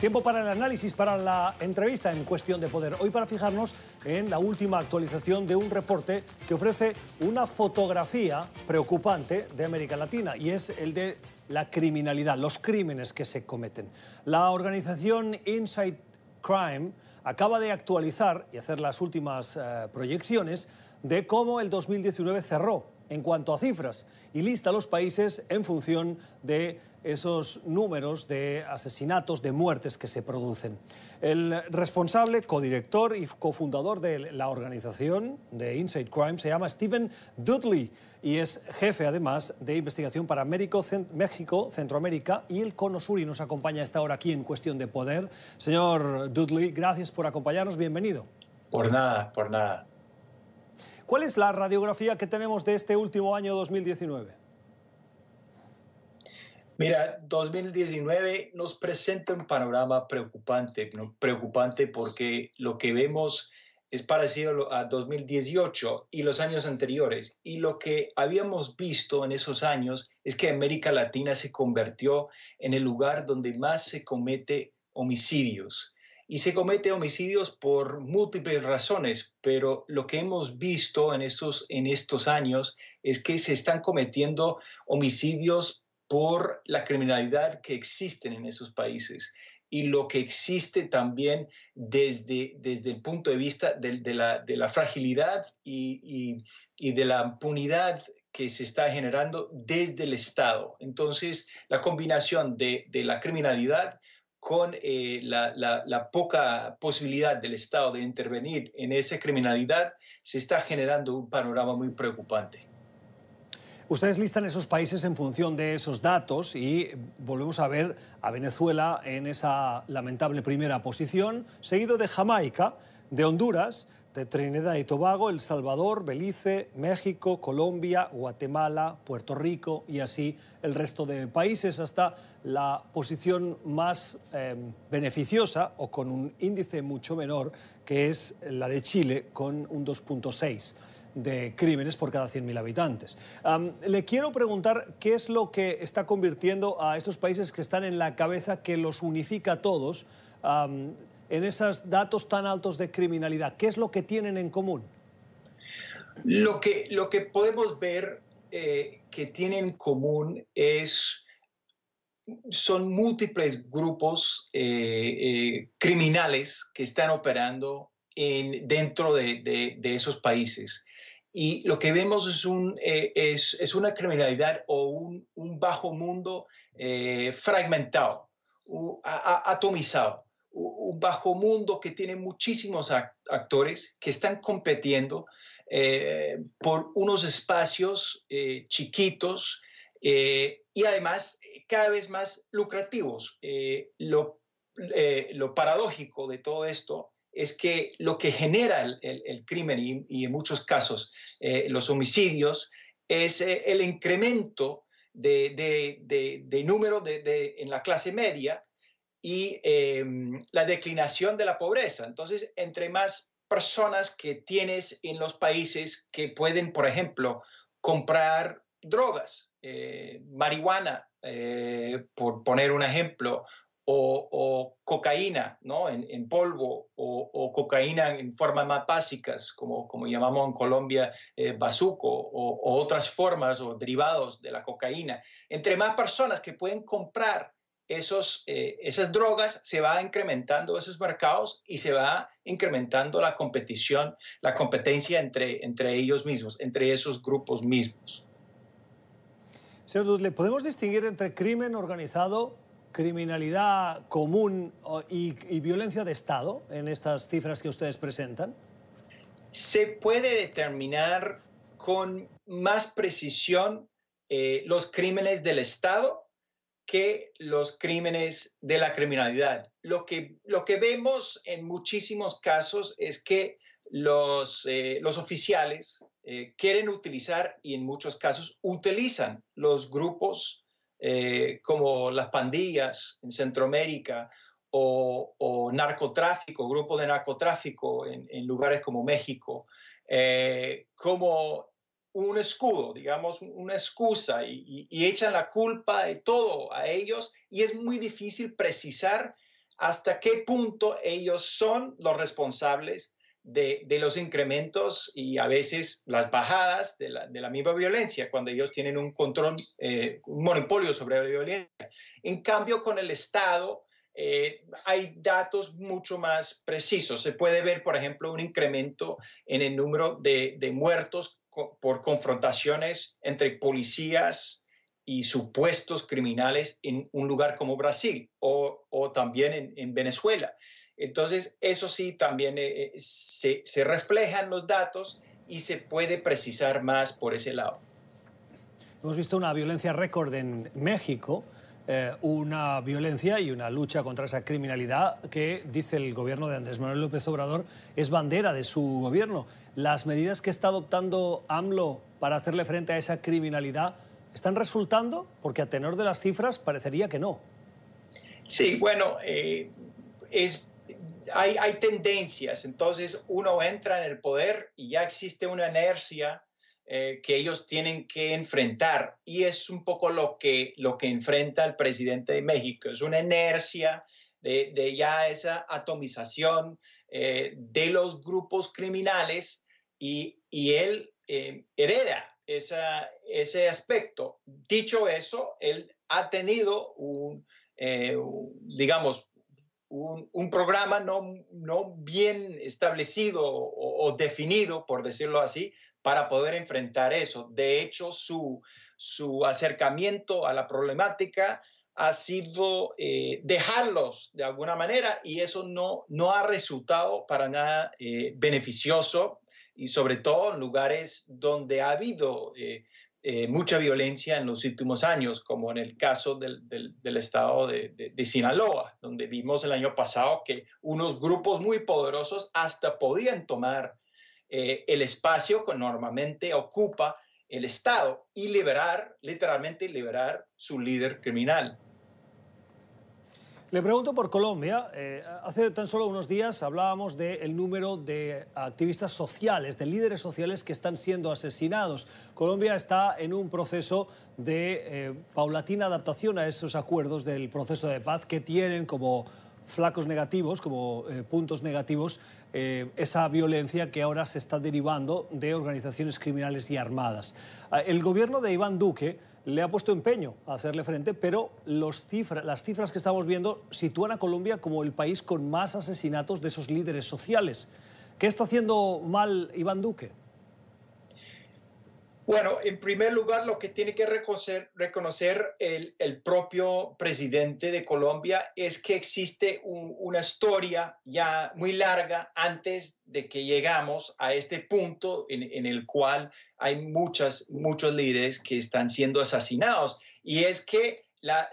Tiempo 0.00 0.22
para 0.22 0.42
el 0.42 0.46
análisis, 0.46 0.94
para 0.94 1.16
la 1.16 1.56
entrevista 1.58 2.12
en 2.12 2.22
cuestión 2.22 2.60
de 2.60 2.68
poder. 2.68 2.94
Hoy 3.00 3.10
para 3.10 3.26
fijarnos 3.26 3.74
en 4.04 4.30
la 4.30 4.38
última 4.38 4.78
actualización 4.78 5.44
de 5.44 5.56
un 5.56 5.70
reporte 5.70 6.22
que 6.46 6.54
ofrece 6.54 6.92
una 7.18 7.48
fotografía 7.48 8.44
preocupante 8.68 9.48
de 9.56 9.64
América 9.64 9.96
Latina 9.96 10.36
y 10.36 10.50
es 10.50 10.70
el 10.70 10.94
de 10.94 11.18
la 11.48 11.68
criminalidad, 11.68 12.38
los 12.38 12.60
crímenes 12.60 13.12
que 13.12 13.24
se 13.24 13.44
cometen. 13.44 13.88
La 14.24 14.50
organización 14.50 15.36
Inside 15.44 15.98
Crime 16.42 16.92
acaba 17.24 17.58
de 17.58 17.72
actualizar 17.72 18.46
y 18.52 18.58
hacer 18.58 18.78
las 18.78 19.00
últimas 19.00 19.56
eh, 19.56 19.88
proyecciones 19.92 20.68
de 21.02 21.26
cómo 21.26 21.60
el 21.60 21.70
2019 21.70 22.40
cerró 22.42 22.97
en 23.08 23.22
cuanto 23.22 23.54
a 23.54 23.58
cifras 23.58 24.06
y 24.32 24.42
lista 24.42 24.72
los 24.72 24.86
países 24.86 25.44
en 25.48 25.64
función 25.64 26.18
de 26.42 26.80
esos 27.04 27.60
números 27.64 28.28
de 28.28 28.64
asesinatos, 28.68 29.40
de 29.40 29.52
muertes 29.52 29.96
que 29.96 30.08
se 30.08 30.22
producen. 30.22 30.78
El 31.20 31.62
responsable, 31.70 32.42
codirector 32.42 33.16
y 33.16 33.26
cofundador 33.26 34.00
de 34.00 34.32
la 34.32 34.48
organización 34.48 35.38
de 35.50 35.76
Inside 35.76 36.10
Crime 36.10 36.38
se 36.38 36.48
llama 36.48 36.68
Stephen 36.68 37.10
Dudley 37.36 37.90
y 38.22 38.36
es 38.36 38.62
jefe 38.78 39.06
además 39.06 39.54
de 39.60 39.76
investigación 39.76 40.26
para 40.26 40.44
México, 40.44 40.82
Centroamérica 41.70 42.44
y 42.48 42.60
el 42.60 42.74
Cono 42.74 43.00
Sur 43.00 43.20
y 43.20 43.26
nos 43.26 43.40
acompaña 43.40 43.80
a 43.80 43.84
esta 43.84 44.00
hora 44.00 44.14
aquí 44.16 44.32
en 44.32 44.44
Cuestión 44.44 44.78
de 44.78 44.88
Poder. 44.88 45.28
Señor 45.58 46.32
Dudley, 46.32 46.72
gracias 46.72 47.10
por 47.10 47.26
acompañarnos, 47.26 47.76
bienvenido. 47.76 48.26
Por 48.70 48.92
nada, 48.92 49.32
por 49.32 49.50
nada. 49.50 49.87
¿Cuál 51.08 51.22
es 51.22 51.38
la 51.38 51.52
radiografía 51.52 52.18
que 52.18 52.26
tenemos 52.26 52.66
de 52.66 52.74
este 52.74 52.94
último 52.94 53.34
año 53.34 53.56
2019? 53.56 54.30
Mira, 56.76 57.18
2019 57.22 58.50
nos 58.52 58.74
presenta 58.74 59.32
un 59.32 59.46
panorama 59.46 60.06
preocupante, 60.06 60.90
preocupante 61.18 61.86
porque 61.86 62.52
lo 62.58 62.76
que 62.76 62.92
vemos 62.92 63.50
es 63.90 64.02
parecido 64.02 64.70
a 64.70 64.84
2018 64.84 66.08
y 66.10 66.24
los 66.24 66.40
años 66.40 66.66
anteriores. 66.66 67.40
Y 67.42 67.56
lo 67.56 67.78
que 67.78 68.10
habíamos 68.14 68.76
visto 68.76 69.24
en 69.24 69.32
esos 69.32 69.62
años 69.62 70.10
es 70.24 70.36
que 70.36 70.50
América 70.50 70.92
Latina 70.92 71.34
se 71.34 71.50
convirtió 71.50 72.28
en 72.58 72.74
el 72.74 72.82
lugar 72.82 73.24
donde 73.24 73.56
más 73.56 73.86
se 73.86 74.04
comete 74.04 74.74
homicidios 74.92 75.94
y 76.30 76.38
se 76.38 76.52
comete 76.52 76.92
homicidios 76.92 77.50
por 77.50 78.00
múltiples 78.00 78.62
razones, 78.62 79.34
pero 79.40 79.86
lo 79.88 80.06
que 80.06 80.18
hemos 80.18 80.58
visto 80.58 81.14
en 81.14 81.22
estos, 81.22 81.64
en 81.70 81.86
estos 81.86 82.28
años 82.28 82.76
es 83.02 83.22
que 83.22 83.38
se 83.38 83.54
están 83.54 83.80
cometiendo 83.80 84.60
homicidios 84.86 85.82
por 86.06 86.62
la 86.66 86.84
criminalidad 86.84 87.62
que 87.62 87.74
existen 87.74 88.34
en 88.34 88.44
esos 88.44 88.70
países 88.72 89.32
y 89.70 89.84
lo 89.84 90.06
que 90.06 90.18
existe 90.18 90.84
también 90.84 91.48
desde, 91.74 92.54
desde 92.58 92.90
el 92.90 93.00
punto 93.00 93.30
de 93.30 93.36
vista 93.36 93.72
de, 93.72 94.14
la, 94.14 94.38
de 94.38 94.56
la, 94.56 94.68
fragilidad 94.68 95.46
y, 95.64 96.44
y, 96.76 96.92
de 96.92 97.04
la 97.04 97.22
impunidad 97.22 98.02
que 98.32 98.48
se 98.50 98.62
está 98.62 98.90
generando 98.90 99.50
desde 99.52 100.04
el 100.04 100.14
Estado. 100.14 100.76
Entonces, 100.80 101.48
la 101.68 101.80
combinación 101.80 102.56
de, 102.56 102.86
de 102.88 103.04
la 103.04 103.20
criminalidad 103.20 104.00
con 104.40 104.74
eh, 104.74 105.20
la, 105.22 106.10
poca 106.12 106.76
posibilidad 106.80 107.36
del 107.36 107.54
Estado 107.54 107.92
de 107.92 108.00
intervenir 108.00 108.72
en 108.76 108.92
esa 108.92 109.18
criminalidad, 109.18 109.92
se 110.22 110.38
está 110.38 110.60
generando 110.60 111.16
un 111.16 111.28
panorama 111.28 111.74
muy 111.74 111.90
preocupante. 111.90 112.66
Ustedes 113.88 114.18
listan 114.18 114.44
esos 114.44 114.66
países 114.66 115.04
en 115.04 115.16
función 115.16 115.56
de 115.56 115.74
esos 115.74 116.02
datos 116.02 116.54
y 116.54 116.90
volvemos 117.18 117.58
a 117.58 117.68
ver 117.68 117.96
a 118.20 118.30
Venezuela 118.30 119.00
en 119.02 119.26
esa 119.26 119.84
lamentable 119.86 120.42
primera 120.42 120.82
posición, 120.82 121.46
seguido 121.60 121.96
de 121.96 122.06
Jamaica, 122.06 122.76
de 123.10 123.24
Honduras, 123.24 123.88
Trinidad 124.26 124.74
y 124.74 124.84
Tobago, 124.84 125.30
El 125.30 125.40
Salvador, 125.40 126.04
Belice, 126.04 126.70
México, 126.76 127.40
Colombia, 127.40 128.08
Guatemala, 128.12 128.96
Puerto 129.04 129.34
Rico 129.34 129.84
y 129.88 130.00
así 130.00 130.36
el 130.62 130.74
resto 130.74 131.06
de 131.06 131.26
países 131.26 131.80
hasta 131.80 132.16
la 132.44 132.82
posición 132.92 133.58
más 133.64 134.18
em, 134.32 134.72
beneficiosa 134.90 135.72
o 135.76 135.90
con 135.90 136.10
un 136.10 136.34
índice 136.40 136.82
mucho 136.82 137.16
menor 137.16 137.52
que 137.84 138.08
es 138.08 138.34
la 138.42 138.68
de 138.68 138.82
Chile 138.82 139.26
con 139.32 139.66
un 139.70 139.84
2.6 139.84 140.74
de 141.14 141.54
crímenes 141.56 141.96
por 141.96 142.10
cada 142.10 142.28
100.000 142.28 142.58
habitantes. 142.58 143.18
le 143.86 144.04
quiero 144.04 144.30
preguntar 144.30 144.94
qué 145.00 145.14
es 145.14 145.28
lo 145.28 145.50
que 145.50 145.78
está 145.80 146.06
convirtiendo 146.06 146.80
a 146.82 146.96
estos 146.96 147.18
países 147.18 147.50
que 147.50 147.60
están 147.60 147.84
en 147.84 147.98
la 147.98 148.14
cabeza, 148.14 148.62
que 148.62 148.76
los 148.76 149.02
unifica 149.02 149.52
a 149.52 149.62
todos, 149.62 150.06
en 151.28 151.44
esos 151.44 151.88
datos 151.88 152.28
tan 152.28 152.46
altos 152.46 152.78
de 152.78 152.90
criminalidad? 152.90 153.56
¿Qué 153.56 153.66
es 153.66 153.76
lo 153.76 153.90
que 153.90 154.02
tienen 154.02 154.36
en 154.36 154.50
común? 154.50 154.84
Lo 156.24 156.60
que, 156.60 156.88
lo 156.90 157.10
que 157.10 157.22
podemos 157.22 157.78
ver 157.78 158.22
eh, 158.50 159.02
que 159.10 159.26
tienen 159.26 159.66
en 159.66 159.72
común 159.72 160.46
es 160.54 161.24
son 162.50 162.92
múltiples 162.92 163.68
grupos 163.70 164.50
eh, 164.52 164.60
eh, 164.62 165.70
criminales 165.78 166.64
que 166.74 166.82
están 166.82 167.10
operando 167.10 167.90
en, 168.14 168.68
dentro 168.68 169.14
de, 169.14 169.78
esos 169.82 170.18
países. 170.18 170.84
Y 171.32 171.66
lo 171.66 171.78
que 171.78 171.92
vemos 171.92 172.26
es, 172.26 172.44
un, 172.44 172.74
es, 172.82 173.74
una 173.74 173.94
criminalidad 173.94 174.62
o 174.66 174.88
un, 174.88 175.26
bajo 175.58 175.94
mundo 175.94 176.46
fragmentado, 177.32 178.28
atomizado 179.02 180.27
un 180.50 180.98
bajo 180.98 181.34
mundo 181.34 181.80
que 181.80 181.90
tiene 181.90 182.16
muchísimos 182.16 182.90
actores 182.90 183.96
que 184.00 184.10
están 184.10 184.40
compitiendo 184.40 185.26
eh, 185.70 186.38
por 186.58 186.92
unos 186.94 187.24
espacios 187.24 188.24
eh, 188.30 188.64
chiquitos 188.68 189.60
eh, 190.00 190.62
y 190.72 190.84
además 190.84 191.38
cada 191.66 191.90
vez 191.90 192.08
más 192.08 192.46
lucrativos. 192.50 193.38
Lo, 193.98 194.40
lo, 194.74 195.54
paradójico 195.54 196.28
de 196.28 196.38
todo 196.38 196.64
esto 196.64 197.12
es 197.32 197.56
que 197.56 197.92
lo 197.98 198.16
que 198.16 198.32
genera 198.32 198.82
el, 199.02 199.44
crimen 199.44 200.06
y, 200.08 200.24
en 200.24 200.32
muchos 200.32 200.64
casos 200.64 201.12
los 201.68 201.90
homicidios 201.90 202.70
es 203.08 203.40
el 203.40 203.82
incremento 203.82 204.84
de, 205.12 205.98
de 206.00 206.64
número 206.64 207.02
en 207.04 207.68
la 207.68 207.82
clase 207.82 208.12
media 208.12 208.64
y 209.22 209.60
em, 209.62 210.44
la 210.52 210.64
declinación 210.64 211.36
de 211.36 211.44
la 211.44 211.58
pobreza. 211.58 212.06
Entonces, 212.06 212.52
entre 212.56 212.88
más 212.88 213.34
personas 213.48 214.10
que 214.10 214.34
tienes 214.34 215.00
en 215.02 215.18
los 215.18 215.34
países 215.34 216.08
que 216.12 216.28
pueden, 216.28 216.72
por 216.72 216.86
ejemplo, 216.86 217.42
comprar 217.80 218.62
drogas, 218.80 219.52
eh, 219.62 220.22
marihuana, 220.28 221.08
eh, 221.22 222.06
por 222.14 222.44
poner 222.44 222.70
un 222.72 222.82
ejemplo, 222.82 223.44
o, 223.90 224.76
cocaína 224.84 225.58
¿no? 225.62 225.88
en, 225.88 226.28
polvo, 226.28 226.90
o, 226.94 227.52
cocaína 227.54 228.18
en 228.18 228.32
formas 228.32 228.66
más 228.66 228.86
básicas, 228.86 229.50
como, 229.52 229.88
como 229.88 230.06
llamamos 230.06 230.46
en 230.46 230.52
Colombia 230.52 231.10
eh, 231.34 231.52
bazuco, 231.52 232.06
o 232.06 232.78
otras 232.78 233.08
formas 233.08 233.62
o 233.62 233.76
derivados 233.76 234.42
de 234.42 234.50
la 234.50 234.62
cocaína. 234.62 235.22
Entre 235.48 235.74
más 235.78 235.94
personas 235.94 236.42
que 236.42 236.52
pueden 236.52 236.82
comprar 236.82 237.54
esos, 237.88 238.44
eh, 238.46 238.78
esas 238.82 239.10
drogas 239.12 239.60
se 239.62 239.80
va 239.80 240.00
incrementando 240.02 240.78
esos 240.78 241.00
mercados 241.00 241.62
y 241.66 241.78
se 241.78 241.92
va 241.92 242.28
incrementando 242.44 243.20
la 243.20 243.34
competición, 243.34 244.14
la 244.42 244.54
competencia 244.54 245.20
entre, 245.20 245.64
entre 245.64 245.94
ellos 245.94 246.26
mismos, 246.26 246.60
entre 246.60 246.92
esos 246.92 247.22
grupos 247.22 247.62
mismos. 247.62 248.24
Señor 249.86 250.06
Dudley, 250.06 250.30
¿podemos 250.30 250.64
distinguir 250.64 251.06
entre 251.06 251.32
crimen 251.32 251.74
organizado, 251.74 252.54
criminalidad 252.92 254.06
común 254.08 254.74
y, 255.08 255.32
violencia 255.60 256.04
de 256.04 256.12
Estado 256.12 256.62
en 256.68 256.88
estas 256.88 257.30
cifras 257.30 257.62
que 257.62 257.70
ustedes 257.70 257.96
presentan? 257.96 258.54
Se 259.50 259.86
puede 259.86 260.42
determinar 260.42 261.40
con 261.78 262.28
más 262.44 262.88
precisión 262.88 263.88
eh, 264.28 264.62
los 264.66 264.90
crímenes 264.90 265.42
del 265.42 265.58
Estado 265.58 266.27
que 266.88 267.32
los 267.38 267.76
crímenes 267.78 268.56
de 268.62 268.78
la 268.78 268.94
criminalidad. 268.94 269.70
Lo 269.82 270.06
que, 270.06 270.38
lo 270.44 270.64
que 270.64 270.76
vemos 270.76 271.38
en 271.44 271.66
muchísimos 271.66 272.40
casos 272.40 272.94
es 272.96 273.22
que 273.22 273.58
los, 273.90 274.64
eh, 274.64 274.98
los 275.02 275.18
oficiales 275.18 276.02
eh, 276.22 276.54
quieren 276.56 276.88
utilizar 276.88 277.58
y 277.62 277.74
en 277.74 277.84
muchos 277.84 278.16
casos 278.16 278.58
utilizan 278.62 279.44
los 279.54 279.90
grupos 279.90 280.64
eh, 280.98 281.60
como 281.62 282.10
las 282.10 282.30
pandillas 282.30 283.18
en 283.20 283.32
Centroamérica 283.32 284.30
o, 284.70 285.70
narcotráfico, 285.70 286.70
grupos 286.70 287.02
de 287.02 287.06
narcotráfico 287.06 288.06
en, 288.06 288.26
en 288.30 288.46
lugares 288.46 288.80
como 288.80 289.04
México, 289.04 289.66
como 290.94 291.68
un 292.26 292.38
escudo, 292.38 292.92
digamos, 292.92 293.42
una 293.42 293.74
excusa 293.74 294.44
y, 294.44 294.86
echan 294.90 295.32
la 295.32 295.48
culpa 295.48 296.04
de 296.04 296.16
todo 296.16 296.72
a 296.72 296.88
ellos 296.88 297.32
y 297.48 297.62
es 297.62 297.74
muy 297.74 297.98
difícil 297.98 298.54
precisar 298.54 299.34
hasta 299.76 300.18
qué 300.18 300.42
punto 300.46 300.96
ellos 301.02 301.44
son 301.44 301.94
los 301.98 302.16
responsables 302.16 303.14
de, 303.42 303.86
los 304.00 304.16
incrementos 304.16 305.10
y 305.14 305.38
a 305.38 305.46
veces 305.46 306.02
las 306.06 306.30
bajadas 306.30 306.98
de 306.98 307.08
la, 307.08 307.50
misma 307.50 307.72
violencia, 307.72 308.30
cuando 308.30 308.50
ellos 308.50 308.72
tienen 308.72 308.98
un 308.98 309.12
control, 309.12 309.56
eh, 309.78 310.20
un 310.26 310.44
monopolio 310.44 310.92
sobre 310.92 311.16
la 311.16 311.22
violencia. 311.22 311.70
En 312.22 312.42
cambio, 312.42 312.82
con 312.82 312.98
el 312.98 313.10
Estado 313.10 313.86
eh, 314.20 314.64
hay 314.84 315.14
datos 315.16 315.74
mucho 315.74 316.18
más 316.18 316.62
precisos. 316.64 317.22
Se 317.22 317.30
puede 317.30 317.62
ver, 317.62 317.84
por 317.84 317.94
ejemplo, 317.94 318.32
un 318.32 318.40
incremento 318.40 319.16
en 319.46 319.62
el 319.62 319.76
número 319.76 320.18
de, 320.20 320.58
muertos 320.74 321.38
por 321.80 322.02
confrontaciones 322.02 323.16
entre 323.22 323.50
policías 323.52 324.64
y 325.04 325.22
supuestos 325.22 326.06
criminales 326.06 326.78
en 326.82 327.08
un 327.12 327.28
lugar 327.28 327.56
como 327.56 327.76
Brasil 327.76 328.30
o, 328.40 328.84
también 329.14 329.72
en 329.76 329.94
Venezuela. 329.94 330.54
Entonces, 330.98 331.56
eso 331.60 331.88
sí 331.88 332.12
también 332.12 332.58
eh, 332.58 332.66
eh, 332.66 332.92
se, 332.96 333.62
se 333.64 333.84
reflejan 333.84 334.50
los 334.50 334.66
datos 334.66 335.20
y 335.46 335.60
se 335.60 335.78
puede 335.78 336.18
precisar 336.18 336.82
más 336.82 337.12
por 337.12 337.34
ese 337.34 337.54
lado. 337.54 337.78
Hemos 339.02 339.16
visto 339.16 339.36
una 339.36 339.52
violencia 339.52 339.92
récord 339.92 340.34
en 340.34 340.70
México, 340.74 341.44
eh, 341.90 342.14
una 342.20 342.80
violencia 342.82 343.40
y 343.40 343.50
una 343.50 343.70
lucha 343.70 344.02
contra 344.02 344.26
esa 344.26 344.44
criminalidad 344.44 345.20
que, 345.30 345.64
dice 345.72 345.96
el 345.96 346.12
gobierno 346.12 346.46
de 346.46 346.56
Andrés 346.56 346.78
Manuel 346.78 347.00
López 347.00 347.26
Obrador, 347.26 347.64
es 347.96 348.10
bandera 348.10 348.52
de 348.52 348.62
su 348.62 349.00
gobierno. 349.00 349.46
¿Las 349.74 350.04
medidas 350.04 350.42
que 350.42 350.50
está 350.50 350.68
adoptando 350.68 351.44
AMLO 351.48 352.02
para 352.20 352.36
hacerle 352.36 352.66
frente 352.66 352.92
a 352.92 352.98
esa 352.98 353.22
criminalidad 353.22 353.96
están 354.34 354.54
resultando? 354.54 355.26
Porque 355.42 355.62
a 355.62 355.66
tenor 355.66 355.96
de 355.96 356.04
las 356.04 356.20
cifras 356.20 356.58
parecería 356.58 357.08
que 357.08 357.18
no. 357.18 357.40
Sí, 358.46 358.76
bueno, 358.76 359.16
es 360.30 360.68
hay, 361.32 361.74
tendencias, 361.80 362.64
entonces 362.64 363.22
uno 363.28 363.62
entra 363.62 364.04
en 364.04 364.10
el 364.10 364.18
poder 364.18 364.72
y 364.76 364.90
ya 364.90 365.02
existe 365.02 365.46
una 365.46 365.68
inercia 365.68 366.42
eh, 366.90 367.20
que 367.22 367.36
ellos 367.36 367.66
tienen 367.66 368.08
que 368.08 368.32
enfrentar 368.32 369.18
y 369.22 369.44
es 369.44 369.68
un 369.68 369.84
poco 369.84 370.08
lo 370.08 370.38
que, 370.38 370.72
lo 370.78 370.96
que 370.96 371.06
enfrenta 371.06 371.66
el 371.66 371.76
presidente 371.76 372.32
de 372.32 372.40
México, 372.40 372.88
es 372.88 373.02
una 373.02 373.20
inercia 373.20 374.06
de, 374.40 374.94
ya 374.96 375.28
esa 375.28 375.66
atomización 375.68 376.78
eh, 377.10 377.52
de 377.58 377.90
los 377.90 378.22
grupos 378.22 378.72
criminales 378.72 379.66
y, 379.98 380.40
él 380.50 381.12
eh, 381.26 381.66
hereda 381.76 382.34
esa, 382.46 383.10
ese 383.28 383.68
aspecto. 383.68 384.40
Dicho 384.46 385.08
eso, 385.08 385.58
él 385.60 385.94
ha 386.08 386.30
tenido 386.30 386.94
un, 386.94 387.46
digamos, 388.62 389.30
un, 389.90 390.50
programa 390.50 391.00
no, 391.00 391.34
no, 391.50 391.94
bien 391.98 392.58
establecido 392.62 393.42
o, 393.44 394.12
definido, 394.12 394.86
por 394.86 395.02
decirlo 395.02 395.40
así, 395.40 395.72
para 396.08 396.26
poder 396.26 396.54
enfrentar 396.54 397.12
eso. 397.12 397.50
De 397.52 397.82
hecho, 397.82 398.12
su, 398.12 398.62
su 398.96 399.44
acercamiento 399.44 400.46
a 400.46 400.54
la 400.54 400.66
problemática 400.66 401.60
ha 401.96 402.14
sido 402.14 402.94
eh, 402.96 403.42
dejarlos 403.44 404.30
de 404.32 404.42
alguna 404.42 404.74
manera 404.74 405.18
y 405.22 405.40
eso 405.40 405.64
no, 405.64 406.06
no 406.08 406.30
ha 406.30 406.46
resultado 406.46 407.26
para 407.26 407.50
nada 407.50 407.92
eh, 407.98 408.32
beneficioso 408.36 409.40
y 409.74 409.88
sobre 409.88 410.16
todo 410.16 410.54
en 410.54 410.60
lugares 410.60 411.26
donde 411.28 411.82
ha 411.82 411.90
habido 411.90 412.54
eh, 412.56 412.86
mucha 413.48 413.76
violencia 413.76 414.38
en 414.38 414.46
los 414.46 414.64
últimos 414.64 415.04
años, 415.04 415.44
como 415.44 415.70
en 415.70 415.76
el 415.76 415.98
caso 415.98 416.36
del, 416.36 416.62
estado 417.18 417.66
de, 417.66 418.24
Sinaloa, 418.24 418.96
donde 419.02 419.26
vimos 419.26 419.62
el 419.64 419.72
año 419.72 419.94
pasado 419.94 420.40
que 420.42 420.64
unos 420.80 421.20
grupos 421.20 421.60
muy 421.60 421.80
poderosos 421.80 422.50
hasta 422.54 422.98
podían 422.98 423.46
tomar 423.46 423.98
eh, 424.48 424.84
el 424.86 425.02
espacio 425.02 425.64
que 425.64 425.74
normalmente 425.74 426.54
ocupa 426.54 427.16
el 427.48 427.64
Estado 427.64 428.26
y 428.34 428.48
liberar, 428.48 429.16
literalmente 429.22 429.88
liberar 429.88 430.44
su 430.56 430.78
líder 430.78 431.20
criminal. 431.20 431.78
Le 433.70 433.82
pregunto 433.82 434.14
por 434.14 434.30
Colombia. 434.30 434.90
Eh, 434.94 435.22
hace 435.44 435.70
tan 435.70 435.86
solo 435.86 436.06
unos 436.06 436.26
días 436.26 436.62
hablábamos 436.62 437.18
del 437.18 437.54
número 437.54 437.98
de 437.98 438.46
activistas 438.54 439.12
sociales, 439.12 439.76
de 439.76 439.84
líderes 439.84 440.22
sociales 440.22 440.64
que 440.64 440.72
están 440.72 440.96
siendo 440.96 441.30
asesinados. 441.30 442.08
Colombia 442.32 442.74
está 442.76 443.14
en 443.18 443.34
un 443.34 443.50
proceso 443.50 444.08
de 444.38 445.08
eh, 445.08 445.14
paulatina 445.34 445.84
adaptación 445.84 446.38
a 446.38 446.48
esos 446.48 446.76
acuerdos 446.76 447.26
del 447.26 447.50
proceso 447.50 447.88
de 447.88 448.00
paz 448.00 448.24
que 448.24 448.40
tienen 448.40 448.86
como 448.86 449.26
flacos 449.66 450.06
negativos, 450.06 450.62
como 450.62 451.04
eh, 451.10 451.22
puntos 451.22 451.62
negativos, 451.62 452.20
esa 452.52 453.28
violencia 453.28 453.90
que 453.90 454.02
ahora 454.02 454.26
se 454.26 454.38
está 454.38 454.58
derivando 454.58 455.28
de 455.30 455.54
organizaciones 455.54 456.18
criminales 456.18 456.70
y 456.70 456.76
armadas. 456.76 457.34
El 457.86 458.02
gobierno 458.02 458.40
de 458.40 458.52
Iván 458.52 458.78
Duque 458.78 459.18
le 459.44 459.62
ha 459.62 459.68
puesto 459.68 459.92
empeño 459.92 460.34
a 460.46 460.54
hacerle 460.54 460.84
frente, 460.84 461.14
pero 461.14 461.50
las 461.64 462.06
cifras 462.06 462.92
que 462.92 462.98
estamos 462.98 463.26
viendo 463.26 463.62
sitúan 463.70 464.12
a 464.12 464.18
Colombia 464.18 464.58
como 464.58 464.82
el 464.82 464.92
país 464.92 465.22
con 465.22 465.48
más 465.48 465.74
asesinatos 465.74 466.40
de 466.40 466.48
esos 466.48 466.70
líderes 466.70 467.06
sociales. 467.06 467.68
¿Qué 468.18 468.26
está 468.26 468.44
haciendo 468.44 469.00
mal 469.04 469.50
Iván 469.54 469.80
Duque? 469.80 470.10
Bueno, 472.28 472.58
en 472.62 472.78
primer 472.78 473.14
lugar, 473.14 473.46
lo 473.46 473.58
que 473.58 473.70
tiene 473.70 473.94
que 473.94 474.04
reconocer, 474.04 474.70
el, 475.58 476.22
propio 476.22 476.94
presidente 476.98 477.70
de 477.70 477.82
Colombia 477.82 478.52
es 478.54 478.82
que 478.82 478.96
existe 478.96 479.62
una 479.64 480.20
historia 480.20 480.98
ya 481.06 481.52
muy 481.54 481.72
larga 481.72 482.30
antes 482.34 483.00
de 483.06 483.30
que 483.30 483.46
llegamos 483.46 484.14
a 484.18 484.34
este 484.34 484.58
punto 484.58 485.24
en, 485.30 485.64
el 485.64 485.86
cual 485.86 486.30
hay 486.58 486.82
muchas, 486.82 487.48
muchos 487.48 487.94
líderes 487.94 488.38
que 488.38 488.58
están 488.58 488.90
siendo 488.90 489.22
asesinados. 489.22 489.98
Y 490.22 490.44
es 490.44 490.60
que 490.60 491.06
la, 491.22 491.48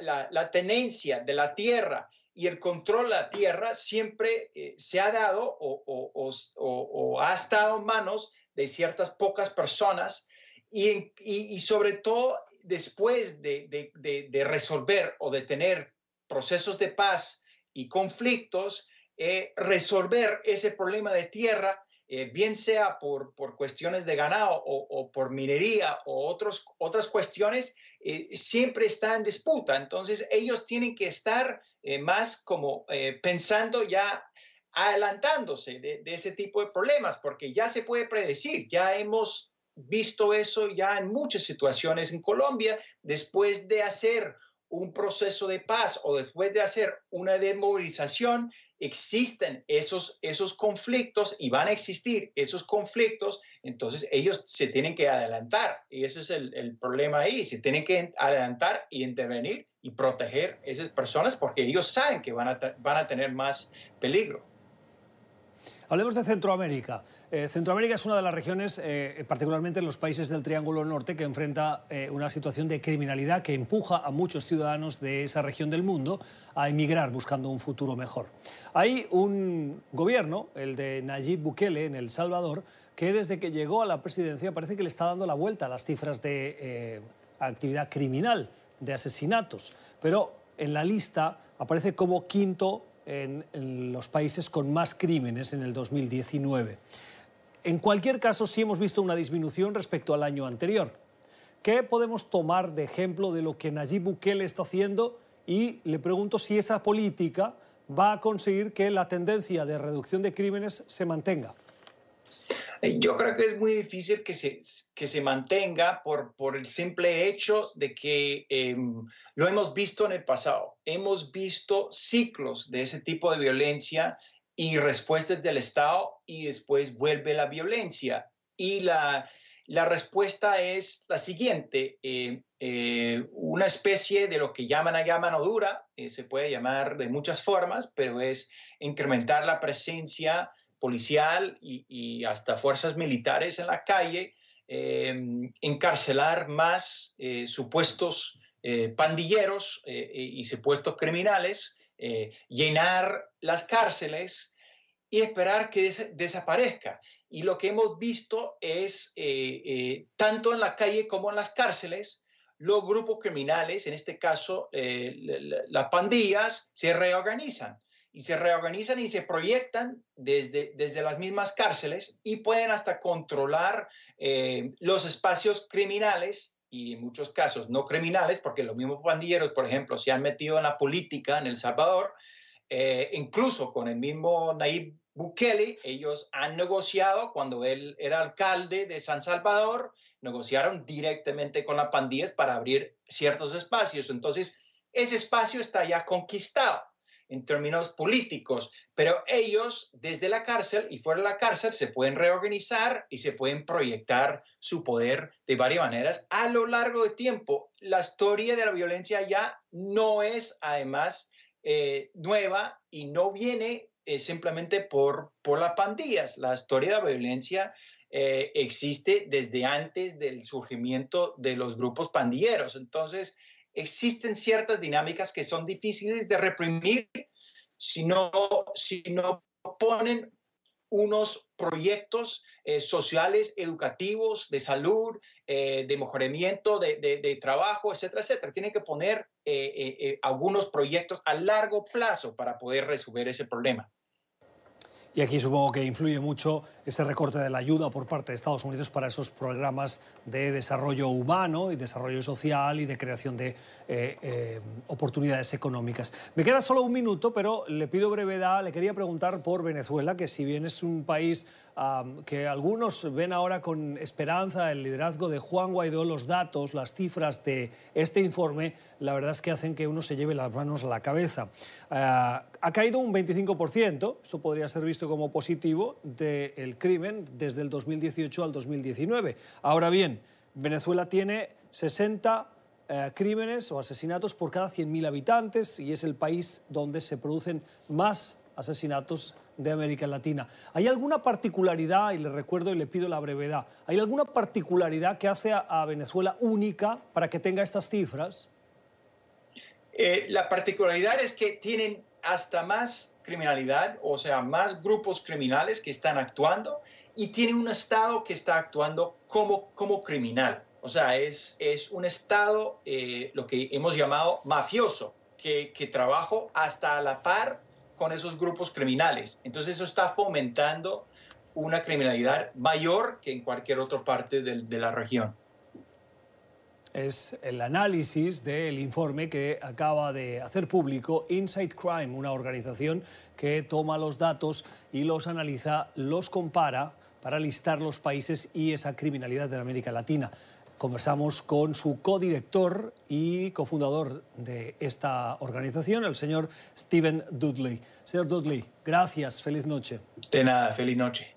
tenencia 0.51 1.21
de 1.21 1.35
la 1.35 1.55
tierra 1.55 2.09
y 2.33 2.47
el 2.47 2.59
control 2.59 3.05
de 3.05 3.11
la 3.11 3.29
tierra 3.29 3.75
siempre 3.75 4.51
eh, 4.53 4.75
se 4.77 4.99
ha 4.99 5.09
dado 5.13 5.57
o, 5.57 7.21
ha 7.21 7.33
estado 7.33 7.77
en 7.77 7.85
manos 7.85 8.33
de 8.55 8.67
ciertas 8.67 9.09
pocas 9.11 9.49
personas 9.49 10.27
y, 10.69 11.59
sobre 11.59 11.93
todo 11.93 12.37
después 12.63 13.41
de, 13.41 13.91
resolver 14.45 15.15
o 15.19 15.31
de 15.31 15.41
tener 15.41 15.93
procesos 16.27 16.77
de 16.79 16.89
paz 16.89 17.43
y 17.73 17.87
conflictos, 17.87 18.89
eh, 19.17 19.53
resolver 19.55 20.41
ese 20.43 20.71
problema 20.71 21.13
de 21.13 21.25
tierra, 21.25 21.81
eh, 22.07 22.25
bien 22.25 22.55
sea 22.55 22.99
por, 22.99 23.33
cuestiones 23.55 24.05
de 24.05 24.15
ganado 24.15 24.61
o, 24.65 25.11
por 25.11 25.31
minería 25.31 25.99
o 26.05 26.27
otros, 26.27 26.65
otras 26.77 27.07
cuestiones, 27.07 27.75
eh, 27.99 28.27
siempre 28.35 28.85
está 28.85 29.15
en 29.15 29.23
disputa. 29.23 29.75
Entonces 29.75 30.27
ellos 30.31 30.65
tienen 30.65 30.95
que 30.95 31.07
estar 31.07 31.61
más 32.01 32.41
como 32.41 32.85
pensando 33.21 33.83
ya 33.83 34.25
adelantándose 34.71 35.79
de, 35.79 36.01
de, 36.03 36.13
ese 36.15 36.31
tipo 36.31 36.59
de 36.59 36.71
problemas, 36.71 37.17
porque 37.17 37.53
ya 37.53 37.69
se 37.69 37.83
puede 37.83 38.07
predecir, 38.07 38.67
ya 38.67 38.97
hemos 38.97 39.54
visto 39.75 40.33
eso 40.33 40.69
ya 40.69 40.97
en 40.97 41.11
muchas 41.11 41.43
situaciones 41.43 42.11
en 42.11 42.21
Colombia, 42.21 42.79
después 43.01 43.67
de 43.67 43.83
hacer 43.83 44.35
un 44.69 44.93
proceso 44.93 45.47
de 45.47 45.59
paz 45.59 45.99
o 46.03 46.15
después 46.15 46.53
de 46.53 46.61
hacer 46.61 46.93
una 47.09 47.37
demovilización, 47.37 48.51
existen 48.79 49.63
esos, 49.67 50.19
esos 50.21 50.53
conflictos 50.53 51.35
y 51.39 51.49
van 51.49 51.67
a 51.67 51.71
existir 51.71 52.31
esos 52.35 52.63
conflictos, 52.63 53.41
entonces 53.63 54.07
ellos 54.11 54.41
se 54.45 54.67
tienen 54.67 54.95
que 54.95 55.07
adelantar 55.07 55.81
y 55.89 56.03
ese 56.03 56.21
es 56.21 56.29
el, 56.29 56.77
problema 56.77 57.19
ahí, 57.19 57.45
se 57.45 57.59
tienen 57.59 57.85
que 57.85 58.13
adelantar 58.17 58.85
y 58.89 59.03
intervenir 59.03 59.67
y 59.81 59.91
proteger 59.91 60.59
a 60.65 60.69
esas 60.69 60.89
personas 60.89 61.35
porque 61.35 61.63
ellos 61.63 61.87
saben 61.87 62.21
que 62.21 62.33
van 62.33 62.49
a, 62.49 62.75
van 62.79 62.97
a 62.97 63.07
tener 63.07 63.31
más 63.31 63.71
peligro. 63.99 64.54
Hablemos 65.87 66.15
de 66.15 66.23
Centroamérica. 66.23 67.03
Eh, 67.29 67.47
Centroamérica 67.47 67.93
es 67.93 68.05
una 68.07 68.15
de 68.15 68.23
las 68.23 68.33
regiones, 68.33 68.81
eh, 68.83 69.23
particularmente 69.27 69.79
en 69.79 69.85
los 69.85 69.97
países 69.97 70.29
del 70.29 70.41
Triángulo 70.41 70.83
Norte, 70.83 71.15
que 71.15 71.23
enfrenta 71.23 71.85
eh, 71.91 72.09
una 72.11 72.31
situación 72.31 72.67
de 72.67 72.81
criminalidad 72.81 73.43
que 73.43 73.53
empuja 73.53 73.97
a 73.97 74.09
muchos 74.09 74.47
ciudadanos 74.47 74.99
de 74.99 75.23
esa 75.23 75.43
región 75.43 75.69
del 75.69 75.83
mundo 75.83 76.19
a 76.55 76.69
emigrar 76.69 77.11
buscando 77.11 77.49
un 77.49 77.59
futuro 77.59 77.95
mejor. 77.95 78.25
Hay 78.73 79.05
un 79.11 79.83
gobierno, 79.91 80.47
el 80.55 80.75
de 80.75 81.03
Nayib 81.03 81.41
Bukele 81.41 81.85
en 81.85 81.95
El 81.95 82.09
Salvador, 82.09 82.63
que 82.95 83.13
desde 83.13 83.37
que 83.37 83.51
llegó 83.51 83.83
a 83.83 83.85
la 83.85 84.01
presidencia 84.01 84.53
parece 84.53 84.75
que 84.75 84.81
le 84.81 84.89
está 84.89 85.05
dando 85.05 85.27
la 85.27 85.35
vuelta 85.35 85.67
a 85.67 85.69
las 85.69 85.85
cifras 85.85 86.19
de 86.23 87.01
actividad 87.39 87.89
criminal, 87.91 88.49
de 88.79 88.93
asesinatos. 88.93 89.75
Pero 90.01 90.33
en 90.57 90.73
la 90.73 90.83
lista 90.83 91.37
aparece 91.59 91.93
como 91.93 92.25
quinto 92.25 92.85
en, 93.05 93.91
los 93.91 94.07
países 94.07 94.49
con 94.49 94.71
más 94.73 94.95
crímenes 94.95 95.53
en 95.53 95.61
el 95.61 95.73
2019. 95.73 96.77
En 97.63 97.79
cualquier 97.79 98.19
caso, 98.19 98.47
sí 98.47 98.61
hemos 98.61 98.79
visto 98.79 99.01
una 99.01 99.15
disminución 99.15 99.73
respecto 99.73 100.13
al 100.13 100.23
año 100.23 100.45
anterior. 100.45 100.91
¿Qué 101.61 101.81
podemos 101.81 102.29
tomar 102.29 102.73
de 102.73 102.83
ejemplo 102.83 103.31
de 103.31 103.41
lo 103.41 103.57
que 103.57 103.71
Nayib 103.71 104.03
Bukele 104.03 104.45
está 104.45 104.61
haciendo? 104.61 105.19
Y 105.47 105.79
le 105.83 105.99
pregunto 105.99 106.37
si 106.37 106.57
esa 106.57 106.83
política 106.83 107.55
va 107.89 108.13
a 108.13 108.19
conseguir 108.19 108.73
que 108.73 108.89
la 108.91 109.07
tendencia 109.07 109.65
de 109.65 109.77
reducción 109.77 110.21
de 110.21 110.33
crímenes 110.33 110.83
se 110.87 111.05
mantenga? 111.05 111.53
Eh, 112.81 112.99
yo 112.99 113.15
creo 113.17 113.35
que 113.35 113.45
es 113.45 113.57
muy 113.57 113.73
difícil 113.73 114.23
que 114.23 114.33
se, 114.33 114.59
que 114.93 115.07
se 115.07 115.21
mantenga 115.21 116.01
por, 116.03 116.35
por 116.35 116.55
el 116.55 116.65
simple 116.65 117.27
hecho 117.27 117.71
de 117.75 117.93
que 117.93 118.45
em, 118.49 119.05
lo 119.35 119.47
hemos 119.47 119.73
visto 119.73 120.05
en 120.05 120.11
el 120.13 120.23
pasado. 120.23 120.77
Hemos 120.85 121.31
visto 121.31 121.87
ciclos 121.91 122.69
de 122.71 122.81
ese 122.81 123.01
tipo 123.01 123.31
de 123.31 123.39
violencia 123.39 124.17
y 124.55 124.77
respuestas 124.77 125.41
del 125.41 125.57
Estado 125.57 126.21
y 126.25 126.45
después 126.45 126.97
vuelve 126.97 127.33
la 127.33 127.47
violencia. 127.47 128.29
Y 128.57 128.81
la, 128.81 129.29
la 129.65 129.85
respuesta 129.85 130.61
es 130.61 131.05
la 131.09 131.17
siguiente, 131.17 131.99
eh, 132.01 132.41
eh, 132.59 133.25
una 133.31 133.65
especie 133.65 134.27
de 134.27 134.37
lo 134.37 134.53
que 134.53 134.65
llaman 134.65 134.95
allá 134.95 135.19
mano 135.19 135.43
dura, 135.43 135.85
se 136.07 136.23
puede 136.23 136.51
llamar 136.51 136.97
de 136.97 137.09
muchas 137.09 137.43
formas, 137.43 137.91
pero 137.95 138.21
es 138.21 138.49
incrementar 138.79 139.45
la 139.45 139.59
presencia 139.59 140.49
policial 140.79 141.57
y, 141.61 142.23
hasta 142.25 142.57
fuerzas 142.57 142.95
militares 142.97 143.59
en 143.59 143.67
la 143.67 143.83
calle, 143.83 144.35
em, 144.67 145.53
encarcelar 145.61 146.47
más 146.47 147.15
eh, 147.17 147.47
supuestos 147.47 148.39
eh, 148.63 148.89
pandilleros 148.89 149.81
eh, 149.85 150.09
y 150.13 150.43
supuestos 150.45 150.95
criminales, 150.97 151.75
llenar 152.49 153.29
las 153.39 153.63
cárceles 153.63 154.53
y 155.09 155.21
esperar 155.21 155.69
que 155.69 155.91
desaparezca. 156.13 156.99
Y 157.29 157.43
lo 157.43 157.57
que 157.57 157.69
hemos 157.69 157.97
visto 157.97 158.57
es, 158.59 159.13
tanto 160.17 160.53
en 160.53 160.59
la 160.59 160.75
calle 160.75 161.07
como 161.07 161.29
en 161.29 161.37
las 161.37 161.51
cárceles, 161.51 162.25
los 162.57 162.85
grupos 162.85 163.19
criminales, 163.21 163.87
en 163.87 163.93
este 163.93 164.19
caso 164.19 164.69
las 164.73 165.87
pandillas, 165.89 166.69
se 166.73 166.91
reorganizan 166.91 167.79
y 168.15 168.21
se 168.21 168.37
reorganizan 168.37 168.97
y 168.97 169.09
se 169.09 169.23
proyectan 169.23 170.01
desde, 170.15 170.71
desde 170.75 171.01
las 171.01 171.19
mismas 171.19 171.51
cárceles 171.51 172.17
y 172.23 172.37
pueden 172.37 172.71
hasta 172.71 173.01
controlar 173.01 173.89
eh, 174.17 174.73
los 174.79 175.03
espacios 175.03 175.67
criminales 175.69 176.55
y 176.69 176.93
en 176.93 177.01
muchos 177.01 177.33
casos 177.33 177.69
no 177.69 177.83
criminales, 177.83 178.39
porque 178.39 178.63
los 178.63 178.77
mismos 178.77 179.01
pandilleros, 179.03 179.51
por 179.51 179.65
ejemplo, 179.65 179.97
se 179.97 180.13
han 180.13 180.21
metido 180.21 180.55
en 180.55 180.63
la 180.63 180.77
política 180.77 181.39
en 181.39 181.47
El 181.47 181.57
Salvador, 181.57 182.13
eh, 182.69 183.09
incluso 183.11 183.73
con 183.73 183.89
el 183.89 183.97
mismo 183.97 184.53
Nayib 184.53 184.97
Bukele, 185.13 185.77
ellos 185.83 186.29
han 186.31 186.55
negociado 186.55 187.33
cuando 187.33 187.65
él 187.65 187.97
era 187.99 188.21
alcalde 188.21 188.85
de 188.85 189.01
San 189.01 189.21
Salvador, 189.21 189.93
negociaron 190.21 190.85
directamente 190.85 191.65
con 191.65 191.75
las 191.75 191.89
pandillas 191.89 192.31
para 192.31 192.55
abrir 192.55 192.95
ciertos 193.09 193.53
espacios. 193.53 194.09
Entonces, 194.09 194.57
ese 194.93 195.17
espacio 195.17 195.59
está 195.59 195.83
ya 195.83 196.05
conquistado 196.05 196.81
en 197.29 197.45
términos 197.45 197.89
políticos, 197.89 198.71
pero 198.93 199.23
ellos 199.27 199.89
desde 199.93 200.29
la 200.29 200.43
cárcel 200.43 200.87
y 200.89 200.99
fuera 200.99 201.21
de 201.21 201.29
la 201.29 201.37
cárcel 201.37 201.73
se 201.73 201.87
pueden 201.87 202.15
reorganizar 202.15 203.05
y 203.09 203.17
se 203.17 203.31
pueden 203.31 203.65
proyectar 203.65 204.43
su 204.59 204.83
poder 204.83 205.31
de 205.47 205.55
varias 205.55 205.85
maneras 205.85 206.27
a 206.29 206.49
lo 206.49 206.67
largo 206.67 207.03
de 207.03 207.11
tiempo. 207.11 207.71
La 207.79 207.99
historia 207.99 208.55
de 208.55 208.65
la 208.65 208.71
violencia 208.71 209.27
ya 209.27 209.59
no 209.71 210.23
es 210.23 210.57
además 210.61 211.31
eh, 211.63 212.11
nueva 212.13 212.79
y 212.89 213.05
no 213.05 213.31
viene 213.31 213.89
eh, 214.05 214.19
simplemente 214.19 214.81
por, 214.81 215.31
por 215.41 215.59
las 215.59 215.73
pandillas. 215.73 216.37
La 216.37 216.53
historia 216.53 216.89
de 216.89 216.97
la 216.97 217.05
violencia 217.05 217.73
eh, 218.11 218.51
existe 218.53 219.25
desde 219.27 219.65
antes 219.65 220.19
del 220.19 220.43
surgimiento 220.43 221.33
de 221.37 221.55
los 221.55 221.75
grupos 221.75 222.09
pandilleros. 222.09 222.75
Entonces, 222.75 223.35
existen 223.75 224.35
ciertas 224.35 224.79
dinámicas 224.79 225.31
que 225.31 225.43
son 225.43 225.65
difíciles 225.65 226.27
de 226.27 226.37
reprimir 226.37 227.09
si 227.77 228.05
no, 228.05 228.31
si 228.73 229.03
no 229.11 229.43
ponen 229.79 230.31
unos 230.89 231.49
proyectos 231.57 232.43
eh, 232.63 232.79
sociales, 232.79 233.53
educativos, 233.57 234.49
de 234.49 234.59
salud, 234.59 235.17
eh, 235.45 235.85
de 235.87 235.97
mejoramiento 235.97 236.79
de, 236.79 237.37
trabajo, 237.41 237.91
etcétera, 237.91 238.21
etcétera. 238.21 238.51
Tienen 238.51 238.71
que 238.71 238.81
poner 238.81 239.27
eh, 239.43 240.19
algunos 240.21 240.69
proyectos 240.69 241.21
a 241.25 241.33
largo 241.33 241.83
plazo 241.85 242.35
para 242.35 242.57
poder 242.57 242.87
resolver 242.87 243.27
ese 243.27 243.45
problema. 243.45 243.91
Y 245.17 245.21
aquí 245.21 245.39
supongo 245.39 245.71
que 245.71 245.81
influye 245.81 246.19
mucho 246.19 246.63
ese 246.85 247.05
recorte 247.05 247.39
de 247.39 247.49
la 247.49 247.59
ayuda 247.59 247.89
por 247.89 248.05
parte 248.05 248.33
de 248.33 248.35
Estados 248.35 248.65
Unidos 248.65 248.89
para 248.89 249.07
esos 249.07 249.31
programas 249.31 250.01
de 250.25 250.51
desarrollo 250.51 251.07
humano 251.07 251.71
y 251.71 251.77
desarrollo 251.77 252.21
social 252.21 252.81
y 252.81 252.85
de 252.85 252.97
creación 252.97 253.37
de 253.37 253.55
eh, 253.87 254.17
eh, 254.21 254.59
oportunidades 254.87 255.53
económicas. 255.53 256.13
Me 256.35 256.43
queda 256.43 256.59
solo 256.59 256.81
un 256.81 256.91
minuto, 256.91 257.33
pero 257.33 257.63
le 257.69 257.87
pido 257.87 258.09
brevedad. 258.09 258.61
Le 258.61 258.73
quería 258.73 258.93
preguntar 258.93 259.41
por 259.41 259.63
Venezuela, 259.63 260.17
que 260.17 260.27
si 260.27 260.43
bien 260.43 260.65
es 260.65 260.83
un 260.83 261.05
país 261.05 261.47
que 262.25 262.47
algunos 262.47 263.13
ven 263.13 263.33
ahora 263.33 263.61
con 263.61 263.97
esperanza 263.97 264.71
el 264.71 264.81
liderazgo 264.81 265.27
de 265.27 265.39
Juan 265.39 265.73
Guaidó, 265.73 266.05
los 266.05 266.25
datos, 266.25 266.73
las 266.73 266.93
cifras 266.93 267.43
de 267.43 267.69
este 267.93 268.21
informe, 268.21 268.75
la 269.01 269.13
verdad 269.13 269.31
es 269.31 269.41
que 269.41 269.51
hacen 269.51 269.75
que 269.75 269.85
uno 269.85 270.01
se 270.01 270.15
lleve 270.15 270.35
las 270.35 270.53
manos 270.53 270.85
a 270.85 270.87
la 270.87 271.01
cabeza. 271.01 271.49
Ah, 271.89 272.45
ha 272.61 272.71
caído 272.71 272.99
un 272.99 273.13
25%, 273.13 274.17
esto 274.23 274.39
podría 274.39 274.69
ser 274.69 274.85
visto 274.85 275.09
como 275.09 275.33
positivo, 275.33 275.97
del 276.03 276.77
crimen 276.77 277.25
desde 277.37 277.61
el 277.61 277.69
2018 277.69 278.43
al 278.43 278.53
2019. 278.53 279.35
Ahora 279.61 279.89
bien, 279.89 280.21
Venezuela 280.53 281.09
tiene 281.09 281.49
60 281.71 282.47
eh, 282.87 283.11
crímenes 283.13 283.69
o 283.73 283.79
asesinatos 283.79 284.33
por 284.33 284.49
cada 284.49 284.69
100.000 284.69 285.07
habitantes 285.07 285.79
y 285.81 285.91
es 285.91 286.05
el 286.05 286.15
país 286.15 286.61
donde 286.69 287.01
se 287.01 287.17
producen 287.17 287.61
más 287.89 288.37
asesinatos 288.55 289.35
de 289.57 289.71
América 289.71 290.07
Latina. 290.07 290.47
¿Hay 290.73 290.87
alguna 290.87 291.21
particularidad, 291.21 292.11
y 292.11 292.17
le 292.17 292.29
recuerdo 292.29 292.71
y 292.71 292.75
le 292.75 292.87
pido 292.87 293.07
la 293.09 293.19
brevedad, 293.19 293.67
¿hay 293.87 293.99
alguna 293.99 294.25
particularidad 294.25 295.17
que 295.17 295.27
hace 295.27 295.53
a, 295.53 295.85
Venezuela 295.85 296.35
única 296.39 296.99
para 297.13 297.29
que 297.29 297.39
tenga 297.39 297.63
estas 297.63 297.89
cifras? 297.89 298.47
Eh, 299.93 300.25
la 300.29 300.49
particularidad 300.49 301.19
es 301.21 301.33
que 301.33 301.53
tienen 301.53 302.03
hasta 302.23 302.63
más 302.63 303.15
criminalidad, 303.21 303.97
o 304.01 304.17
sea, 304.17 304.41
más 304.41 304.81
grupos 304.81 305.21
criminales 305.21 305.79
que 305.79 305.91
están 305.91 306.17
actuando 306.17 306.81
y 307.15 307.27
tiene 307.27 307.53
un 307.53 307.67
Estado 307.67 308.23
que 308.23 308.33
está 308.33 308.57
actuando 308.57 309.17
como, 309.27 309.71
como 309.75 310.01
criminal. 310.01 310.63
O 310.81 310.89
sea, 310.89 311.15
es, 311.15 311.55
es 311.59 311.91
un 311.91 312.03
Estado, 312.03 312.79
eh, 312.85 313.31
lo 313.33 313.47
que 313.47 313.69
hemos 313.71 313.95
llamado 313.95 314.41
mafioso, 314.43 315.15
que, 315.37 315.71
que 315.71 315.87
trabaja 315.87 316.35
hasta 316.53 316.97
a 316.97 317.01
la 317.01 317.23
par 317.23 317.61
con 317.97 318.11
esos 318.11 318.39
grupos 318.39 318.71
criminales. 318.71 319.41
Entonces 319.43 319.75
eso 319.75 319.83
está 319.83 320.09
fomentando 320.09 321.05
una 321.53 321.81
criminalidad 321.81 322.53
mayor 322.55 323.19
que 323.21 323.31
en 323.31 323.41
cualquier 323.41 323.79
otra 323.79 324.03
parte 324.03 324.41
de, 324.41 324.79
la 324.79 324.91
región. 324.91 325.33
Es 326.93 327.37
el 327.41 327.61
análisis 327.61 328.43
del 328.43 328.79
informe 328.79 329.29
que 329.29 329.59
acaba 329.61 330.13
de 330.13 330.41
hacer 330.41 330.67
público 330.67 331.25
Inside 331.29 331.69
Crime, 331.69 332.15
una 332.15 332.31
organización 332.31 333.03
que 333.35 333.63
toma 333.63 333.97
los 333.97 334.17
datos 334.17 334.65
y 334.93 335.03
los 335.03 335.27
analiza, 335.27 335.89
los 335.95 336.29
compara 336.29 336.93
para 337.21 337.39
listar 337.39 337.81
los 337.81 337.99
países 337.99 338.49
y 338.53 338.73
esa 338.73 338.95
criminalidad 338.95 339.49
de 339.49 339.57
América 339.57 339.91
Latina. 339.91 340.31
Conversamos 340.77 341.41
con 341.41 341.73
su 341.73 342.01
codirector 342.01 342.93
y 343.07 343.51
cofundador 343.51 344.25
de 344.35 344.75
esta 344.81 345.37
organización, 345.39 346.03
el 346.03 346.15
señor 346.15 346.49
Steven 346.77 347.23
Dudley. 347.31 347.79
Señor 348.03 348.27
Dudley, 348.27 348.65
gracias, 348.83 349.41
feliz 349.41 349.65
noche. 349.65 350.01
De 350.31 350.43
nada, 350.43 350.73
feliz 350.73 350.97
noche. 350.97 351.33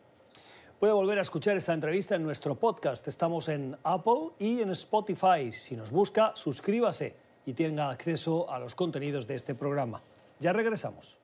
Puede 0.81 0.93
volver 0.93 1.21
a 1.21 1.23
escuchar 1.23 1.57
esta 1.57 1.73
entrevista 1.73 2.17
en 2.17 2.25
nuestro 2.25 2.57
podcast. 2.57 3.07
Estamos 3.07 3.49
en 3.49 3.77
Apple 3.85 4.31
y 4.41 4.61
en 4.61 4.71
Spotify. 4.71 5.53
Si 5.53 5.77
nos 5.77 5.93
busca, 5.93 6.33
suscríbase 6.35 7.15
y 7.47 7.55
tenga 7.55 7.91
acceso 7.91 8.51
a 8.51 8.59
los 8.59 8.75
contenidos 8.75 9.27
de 9.29 9.37
este 9.37 9.55
programa. 9.55 10.03
Ya 10.41 10.53
regresamos. 10.53 11.17